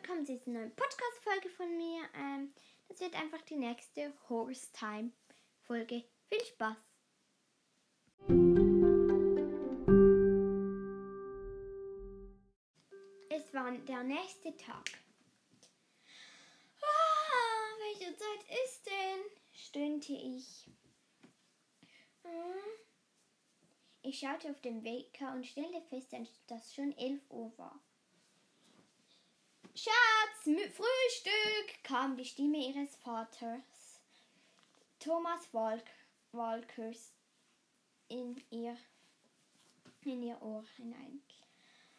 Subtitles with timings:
[0.00, 2.00] willkommen zu dieser neuen Podcast-Folge von mir.
[2.14, 2.54] Ähm,
[2.88, 6.04] das wird einfach die nächste Horse Time-Folge.
[6.28, 6.76] Viel Spaß!
[13.28, 14.90] Es war der nächste Tag.
[16.80, 19.20] Ah, welche Zeit ist denn?
[19.52, 20.70] stöhnte ich.
[22.22, 22.30] Hm.
[24.02, 26.14] Ich schaute auf den Wecker und stellte fest,
[26.46, 27.78] dass schon 11 Uhr war.
[29.74, 34.00] Schatz, Frühstück, kam die Stimme ihres Vaters,
[34.98, 35.84] Thomas Walk
[36.32, 37.12] Walkers,
[38.08, 38.76] in ihr,
[40.02, 41.22] in ihr Ohr hinein.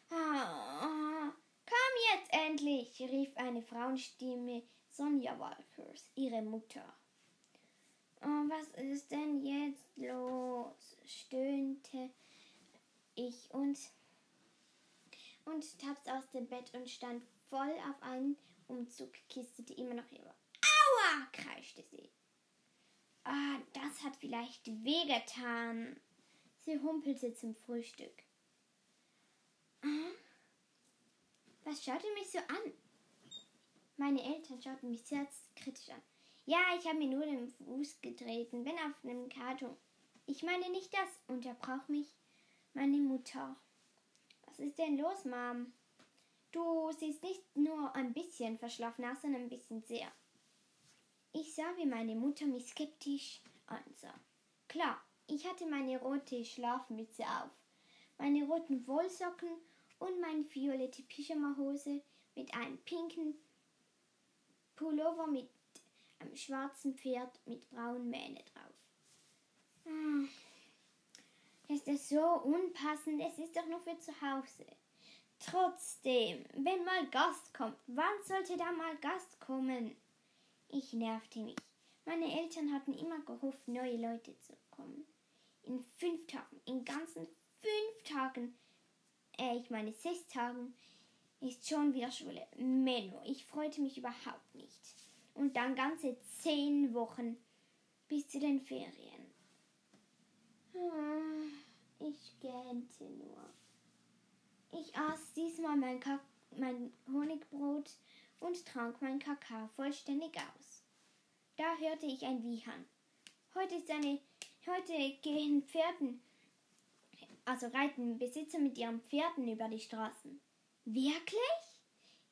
[0.09, 1.31] Ah,
[1.65, 6.93] komm jetzt endlich, rief eine Frauenstimme Sonja Walkers, ihre Mutter.
[8.21, 10.97] Oh, was ist denn jetzt los?
[11.05, 12.09] stöhnte
[13.15, 13.77] ich und,
[15.45, 18.37] und tapste aus dem Bett und stand voll auf einen
[18.67, 20.35] Umzugkiste, die immer noch war.
[20.63, 21.27] Aua!
[21.31, 22.09] kreischte sie.
[23.23, 25.99] Ah, das hat vielleicht wehgetan.
[26.59, 28.23] Sie humpelte zum Frühstück.
[29.83, 30.11] Ah,
[31.63, 32.73] was schaute mich so an?
[33.97, 36.01] Meine Eltern schauten mich sehr kritisch an.
[36.45, 39.77] Ja, ich habe mir nur den Fuß getreten, bin auf einem Karton.
[40.25, 42.15] Ich meine nicht das, unterbrach mich
[42.73, 43.55] meine Mutter.
[44.51, 45.71] Was ist denn los, Mom?
[46.51, 50.11] Du siehst nicht nur ein bisschen verschlafen aus, sondern ein bisschen sehr.
[51.31, 54.13] Ich sah, wie meine Mutter mich skeptisch ansah.
[54.67, 57.49] Klar, ich hatte meine rote Schlafmütze auf,
[58.17, 59.47] meine roten Wollsocken
[59.99, 62.01] und meine violette Pyjamahose
[62.35, 63.35] mit einem pinken
[64.75, 65.49] Pullover mit
[66.19, 68.73] einem schwarzen Pferd mit braunen Mähne drauf.
[69.85, 70.27] Hm.
[71.71, 73.21] Ist das so unpassend?
[73.21, 74.65] Es ist doch nur für zu Hause.
[75.39, 79.95] Trotzdem, wenn mal Gast kommt, wann sollte da mal Gast kommen?
[80.67, 81.55] Ich nervte mich.
[82.05, 85.05] Meine Eltern hatten immer gehofft, neue Leute zu kommen.
[85.63, 87.25] In fünf Tagen, in ganzen
[87.61, 88.57] fünf Tagen,
[89.37, 90.73] äh, ich meine sechs Tagen,
[91.39, 92.45] ist schon wieder Schule.
[92.57, 95.07] Menno, ich freute mich überhaupt nicht.
[95.35, 97.37] Und dann ganze zehn Wochen
[98.09, 99.31] bis zu den Ferien.
[100.73, 101.51] Hm,
[102.01, 103.49] ich gähnte nur.
[104.71, 106.19] Ich aß diesmal mein, Ka
[106.57, 107.91] mein Honigbrot
[108.39, 110.83] und trank mein Kakao vollständig aus.
[111.57, 112.85] Da hörte ich ein Wiehern.
[113.53, 114.19] Heute ist eine,
[114.65, 116.21] heute gehen Pferden,
[117.45, 120.41] also reiten Besitzer mit ihren Pferden über die Straßen.
[120.85, 121.39] Wirklich?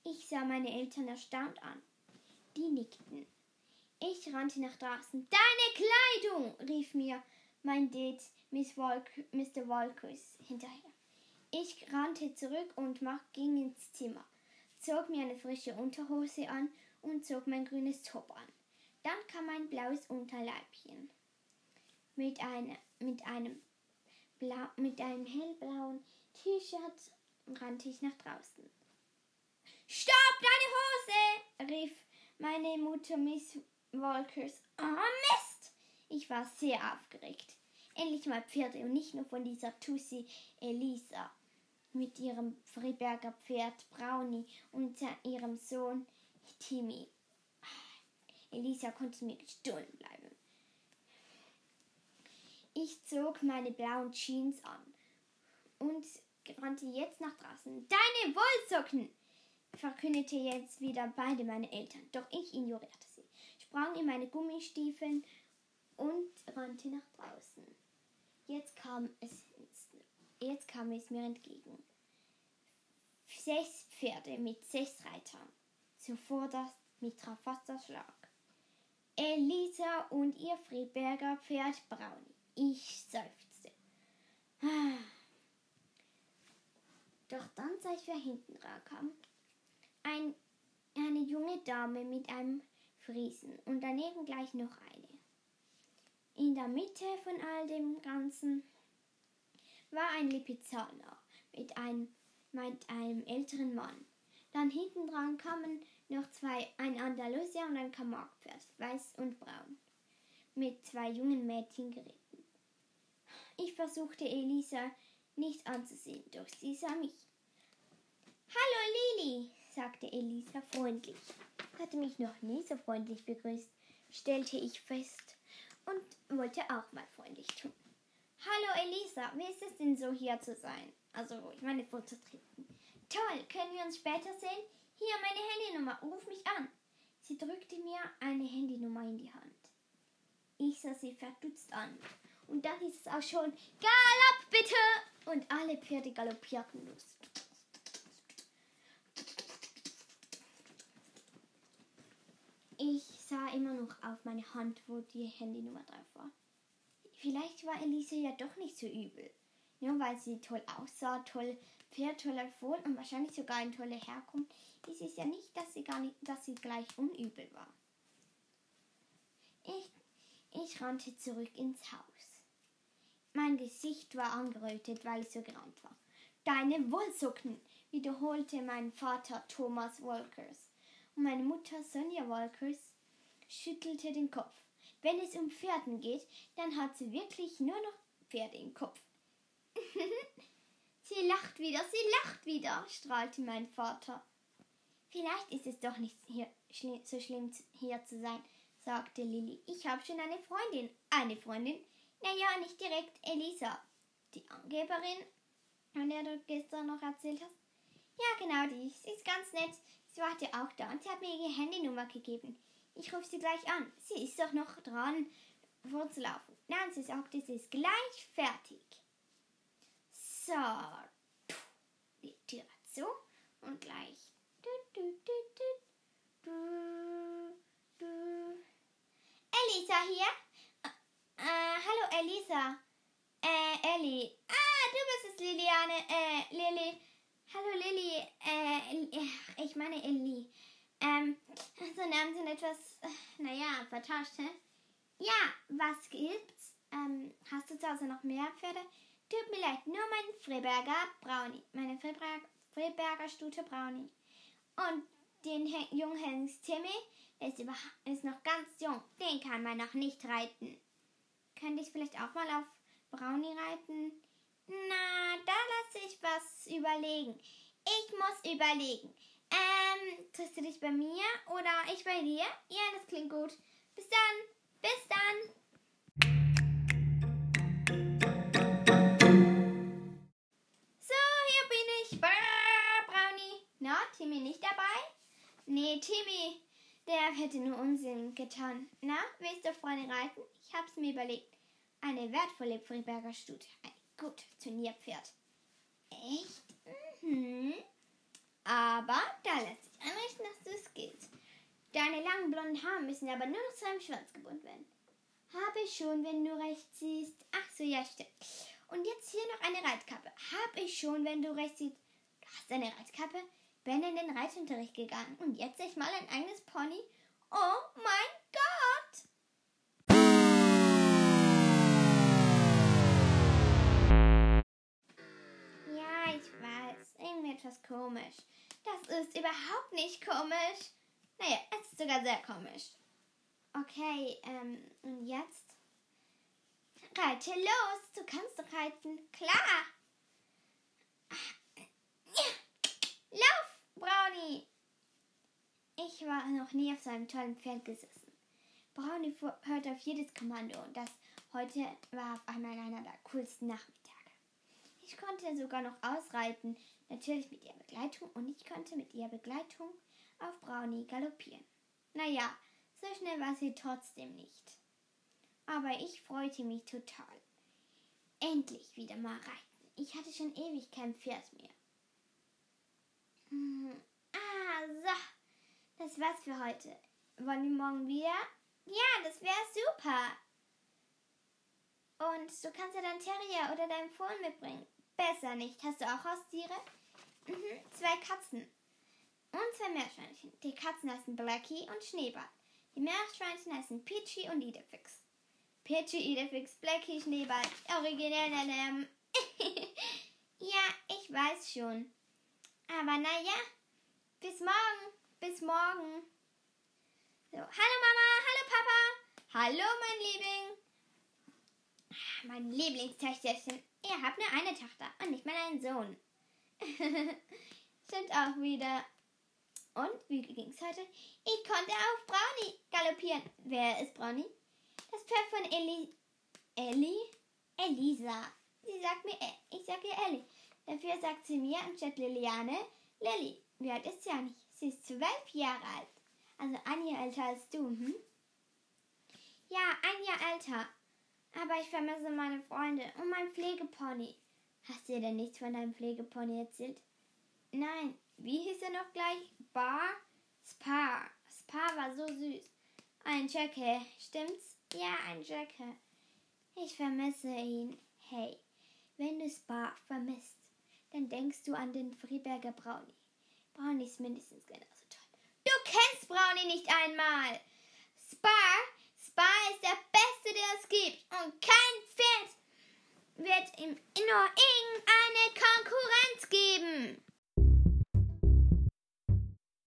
[0.04, 1.82] Ich sah meine Eltern erstaunt an.
[2.56, 3.28] Die nickten.
[4.00, 5.28] Ich rannte nach draußen.
[5.30, 5.86] Deine
[6.22, 6.56] Kleidung!
[6.68, 7.22] rief mir
[7.64, 9.68] mein Date Miss Walk, Mr.
[9.68, 10.92] Walkers hinterher.
[11.52, 14.26] Ich rannte zurück und mach, ging ins Zimmer,
[14.80, 16.70] zog mir eine frische Unterhose an
[17.02, 18.48] und zog mein grünes Top an.
[19.04, 21.10] Dann kam mein blaues Unterleibchen.
[22.16, 23.62] Mit, eine, mit, einem,
[24.38, 26.04] blau, mit einem hellblauen
[26.34, 27.12] T-Shirt
[27.62, 28.70] rannte ich nach draußen.
[29.88, 31.74] Stopp, deine Hose!
[31.74, 31.96] rief
[32.38, 33.58] meine Mutter Miss
[33.92, 34.62] Walkers.
[34.78, 35.49] Ah, oh, Mist!
[36.30, 37.56] War sehr aufgeregt.
[37.96, 40.26] Endlich mal Pferde und nicht nur von dieser Tussi
[40.62, 41.30] Elisa
[41.92, 46.06] mit ihrem Friberger Pferd Brownie und ihrem Sohn
[46.60, 47.08] Timmy.
[48.52, 50.36] Elisa konnte mir gestohlen bleiben.
[52.74, 54.94] Ich zog meine blauen Jeans an
[55.80, 56.06] und
[56.62, 57.88] rannte jetzt nach draußen.
[57.88, 59.10] Deine Wollsocken!
[59.76, 63.24] verkündete jetzt wieder beide meine Eltern, doch ich ignorierte sie,
[63.60, 65.24] sprang in meine Gummistiefeln
[66.00, 67.64] und rannte nach draußen.
[68.48, 69.44] Jetzt kam es
[70.42, 71.84] Jetzt kam es mir entgegen.
[73.28, 75.50] Sechs Pferde mit sechs Reitern.
[75.98, 77.20] Zuvorderst mit
[77.86, 78.30] Schlag.
[79.18, 82.36] Elisa und ihr Friedberger Pferd Brownie.
[82.56, 83.72] Ich seufzte.
[87.28, 89.12] Doch dann sah ich, wer hinten kam.
[90.04, 90.34] Ein,
[90.96, 92.62] eine junge Dame mit einem
[93.02, 95.09] Friesen und daneben gleich noch eine.
[96.40, 98.64] In der Mitte von all dem Ganzen
[99.92, 101.22] war ein Lipizzaner
[101.52, 102.16] mit einem,
[102.54, 104.06] mit einem älteren Mann.
[104.54, 109.78] Dann hinten dran kamen noch zwei, ein Andalusier und ein Camargue-Pferd, weiß und braun,
[110.56, 112.46] mit zwei jungen Mädchen geritten.
[113.58, 114.92] Ich versuchte Elisa
[115.36, 117.28] nicht anzusehen, doch sie sah mich.
[118.48, 121.20] Hallo Lili, sagte Elisa freundlich.
[121.78, 123.70] Hatte mich noch nie so freundlich begrüßt,
[124.10, 125.36] stellte ich fest
[125.90, 127.74] und wollte auch mal freundlich tun.
[128.42, 130.94] Hallo Elisa, wie ist es denn so hier zu sein?
[131.14, 132.68] Also, ich meine, vorzutreten.
[133.10, 134.64] Toll, können wir uns später sehen?
[134.98, 136.70] Hier meine Handynummer, ruf mich an.
[137.22, 139.56] Sie drückte mir eine Handynummer in die Hand.
[140.58, 141.98] Ich sah sie verdutzt an.
[142.48, 144.76] Und dann hieß es auch schon, Galopp bitte!
[145.26, 147.06] Und alle Pferde galoppierten los.
[152.78, 156.32] Ich sah immer noch auf meine Hand, wo die Handynummer drauf war.
[157.12, 159.30] Vielleicht war Elise ja doch nicht so übel.
[159.82, 161.58] Nur weil sie toll aussah, toll
[161.92, 164.54] Pferd, toller Fohlen und wahrscheinlich sogar ein toller Herkunft,
[164.88, 167.68] ist es ja nicht, dass sie gar nicht, dass sie gleich unübel war.
[169.64, 169.92] Ich,
[170.52, 172.44] ich rannte zurück ins Haus.
[173.34, 175.96] Mein Gesicht war angerötet, weil ich so gerannt war.
[176.44, 177.60] Deine Wollsocken,
[177.92, 180.70] wiederholte mein Vater Thomas Walkers.
[181.16, 182.89] Und meine Mutter Sonja Walkers
[183.50, 184.56] schüttelte den Kopf.
[185.02, 186.26] Wenn es um Pferden geht,
[186.56, 187.94] dann hat sie wirklich nur noch
[188.30, 189.02] Pferde im Kopf.
[191.04, 194.26] sie lacht wieder, sie lacht wieder, strahlte mein Vater.
[195.10, 198.44] Vielleicht ist es doch nicht hier, schli so schlimm hier zu sein,
[198.86, 199.62] sagte Lilly.
[199.66, 200.90] Ich habe schon eine Freundin.
[201.10, 201.84] Eine Freundin?
[202.22, 203.82] Naja, nicht direkt Elisa.
[204.36, 205.26] Die Angeberin,
[205.92, 207.56] von der du gestern noch erzählt hast?
[208.20, 208.88] Ja, genau die.
[208.88, 209.72] Ist ganz nett.
[210.08, 212.62] Sie war heute auch da und sie hat mir ihre Handynummer gegeben.
[213.00, 213.90] Ich rufe sie gleich an.
[214.04, 215.26] Sie ist doch noch dran,
[215.90, 216.58] vorzulaufen.
[216.68, 218.82] Nein, sie sagte, sie ist gleich fertig.
[220.12, 220.54] So,
[222.22, 223.06] die Tür zu
[223.62, 224.18] und gleich.
[229.52, 230.32] Elisa hier?
[231.38, 232.78] Äh, hallo Elisa.
[233.42, 234.30] Äh, Ellie.
[234.50, 236.00] Ah, du bist es, Liliane.
[236.10, 237.02] Äh, Lilly.
[237.54, 238.28] Hallo Lilly.
[238.46, 240.52] Äh, ich meine Ellie.
[241.02, 241.38] Ähm,
[241.96, 244.50] so Namen sind etwas, äh, naja, vertauscht, hä?
[245.20, 246.74] Ja, was gibt's?
[246.92, 248.80] Ähm, hast du zu Hause noch mehr Pferde?
[249.30, 251.64] Tut mir leid, nur mein Freberger Brownie.
[251.74, 252.42] Meine Freberger,
[252.74, 254.10] Freberger Stute Brownie.
[254.76, 255.04] Und
[255.46, 256.90] den jungen Hengst Timmy,
[257.40, 257.60] ist,
[258.06, 259.02] ist noch ganz jung.
[259.20, 260.82] Den kann man noch nicht reiten.
[261.56, 262.66] Könnte ich vielleicht auch mal auf
[263.12, 264.12] Brownie reiten?
[264.68, 267.40] Na, da lasse ich was überlegen.
[267.86, 269.14] Ich muss überlegen.
[269.52, 272.46] Ähm, triffst du dich bei mir oder ich bei dir?
[272.70, 273.54] Ja, das klingt gut.
[273.96, 274.36] Bis dann.
[274.82, 275.38] Bis dann.
[281.02, 281.16] So,
[281.48, 282.22] hier bin ich.
[282.22, 283.68] Brrr, Brownie.
[283.80, 284.84] Na, Timmy nicht dabei?
[285.66, 286.62] Nee, Timmy,
[287.08, 288.90] der hätte nur Unsinn getan.
[289.02, 290.42] Na, willst du Freunde reiten?
[290.62, 291.58] Ich hab's mir überlegt.
[292.02, 293.68] Eine wertvolle Friedberger Stute.
[293.84, 295.34] Ein gut Turnierpferd.
[296.12, 296.64] Echt?
[297.22, 297.74] Mhm.
[299.00, 301.22] Aber da lässt sich einrichten, dass du es geht.
[301.94, 304.86] Deine langen blonden Haare müssen aber nur noch zu einem Schwanz gebunden werden.
[305.54, 307.46] Habe ich schon, wenn du recht siehst.
[307.54, 308.30] Ach so, ja, stimmt.
[308.90, 310.30] Und jetzt hier noch eine Reitkappe.
[310.52, 311.96] Habe ich schon, wenn du recht siehst.
[312.42, 313.42] Du hast eine Reitkappe?
[313.86, 317.02] Bin in den Reitunterricht gegangen und jetzt ich mal ein eigenes Pony.
[317.52, 319.24] Oh mein Gott!
[325.96, 327.14] Ja, ich weiß.
[327.18, 328.36] Irgendwie etwas komisch.
[328.84, 330.92] Das ist überhaupt nicht komisch.
[331.38, 332.90] Naja, es ist sogar sehr komisch.
[333.74, 335.74] Okay, ähm, und jetzt?
[337.18, 339.32] Reite los, du kannst doch reiten.
[339.32, 339.86] Klar.
[343.32, 344.68] Lauf, Brownie.
[345.96, 348.32] Ich war noch nie auf so einem tollen Pferd gesessen.
[348.94, 351.10] Brownie hört auf jedes Kommando und das
[351.54, 354.32] heute war auf einmal einer der coolsten Nachmittage.
[355.02, 356.78] Ich konnte sogar noch ausreiten,
[357.10, 359.94] natürlich mit ihrer Begleitung und ich konnte mit ihrer Begleitung
[360.40, 361.66] auf Brownie galoppieren.
[362.14, 362.56] Naja,
[362.96, 364.78] so schnell war sie trotzdem nicht.
[365.66, 367.42] Aber ich freute mich total.
[368.40, 369.92] Endlich wieder mal reiten.
[369.96, 371.70] Ich hatte schon ewig kein Pferd mehr.
[373.50, 374.02] Hm.
[374.34, 376.04] Ah, so.
[376.04, 376.98] Das war's für heute.
[377.38, 378.36] Wollen wir morgen wieder?
[378.86, 380.38] Ja, das wäre super.
[382.20, 384.88] Und du kannst ja dein Terrier oder dein Fohlen mitbringen.
[385.16, 385.84] Besser nicht.
[385.84, 386.74] Hast du auch Haustiere?
[387.50, 388.72] Mhm, zwei Katzen.
[389.52, 390.60] Und zwei Meerschweinchen.
[390.62, 392.50] Die Katzen heißen Blackie und Schneeball.
[392.96, 395.24] Die Meerschweinchen heißen Peachy und Idefix.
[395.84, 397.64] Peachy, Idefix, Blackie, Schneeball.
[397.98, 399.10] Originell Namen.
[400.60, 402.14] ja, ich weiß schon.
[402.88, 403.58] Aber naja,
[404.40, 405.14] bis morgen.
[405.40, 406.24] Bis morgen.
[407.52, 409.00] So, hallo Mama, hallo Papa.
[409.54, 410.78] Hallo mein Liebling.
[412.44, 413.84] Mein Lieblingstöchterchen.
[414.04, 416.18] Ihr habt nur eine Tochter und nicht mal einen Sohn.
[418.08, 419.06] Stimmt auch wieder.
[419.94, 421.02] Und wie ging's heute?
[421.46, 423.42] Ich konnte auf Brownie galoppieren.
[423.60, 424.50] Wer ist Brownie?
[425.12, 426.14] Das Pferd von Eli.
[426.76, 427.40] Ellie?
[427.78, 428.52] Elisa.
[428.84, 429.36] Sie sagt mir,
[429.72, 430.46] ich sag ihr Ellie.
[430.86, 432.78] Dafür sagt sie mir anstatt Liliane
[433.20, 433.62] Lilly.
[433.80, 434.56] Wie alt ist sie eigentlich?
[434.74, 436.08] Sie ist zwölf Jahre alt.
[436.58, 438.16] Also ein Jahr älter als du, hm?
[439.70, 440.88] Ja, ein Jahr älter.
[441.62, 444.36] Aber ich vermisse meine Freunde und mein Pflegepony.
[444.88, 447.00] Hast du dir denn nichts von deinem Pflegepony erzählt?
[447.72, 448.18] Nein.
[448.38, 449.54] Wie hieß er noch gleich?
[449.74, 450.10] Bar?
[450.66, 451.30] Spa.
[451.46, 452.64] Spa war so süß.
[453.26, 454.78] Ein Jacke, stimmt's?
[454.94, 455.98] Ja, ein Jacke.
[456.76, 458.00] Ich vermisse ihn.
[458.30, 458.58] Hey,
[459.18, 460.58] wenn du Spa vermisst,
[461.12, 463.14] dann denkst du an den Friberger Brownie.
[463.74, 465.40] Brownie ist mindestens genauso toll.
[465.66, 467.60] Du kennst Brownie nicht einmal.
[468.32, 468.50] Spa,
[469.22, 471.24] Spa ist der Beste, der es gibt.
[471.44, 472.59] Und kein Pferd
[473.40, 477.29] wird ihm nur irgendeine Konkurrenz geben.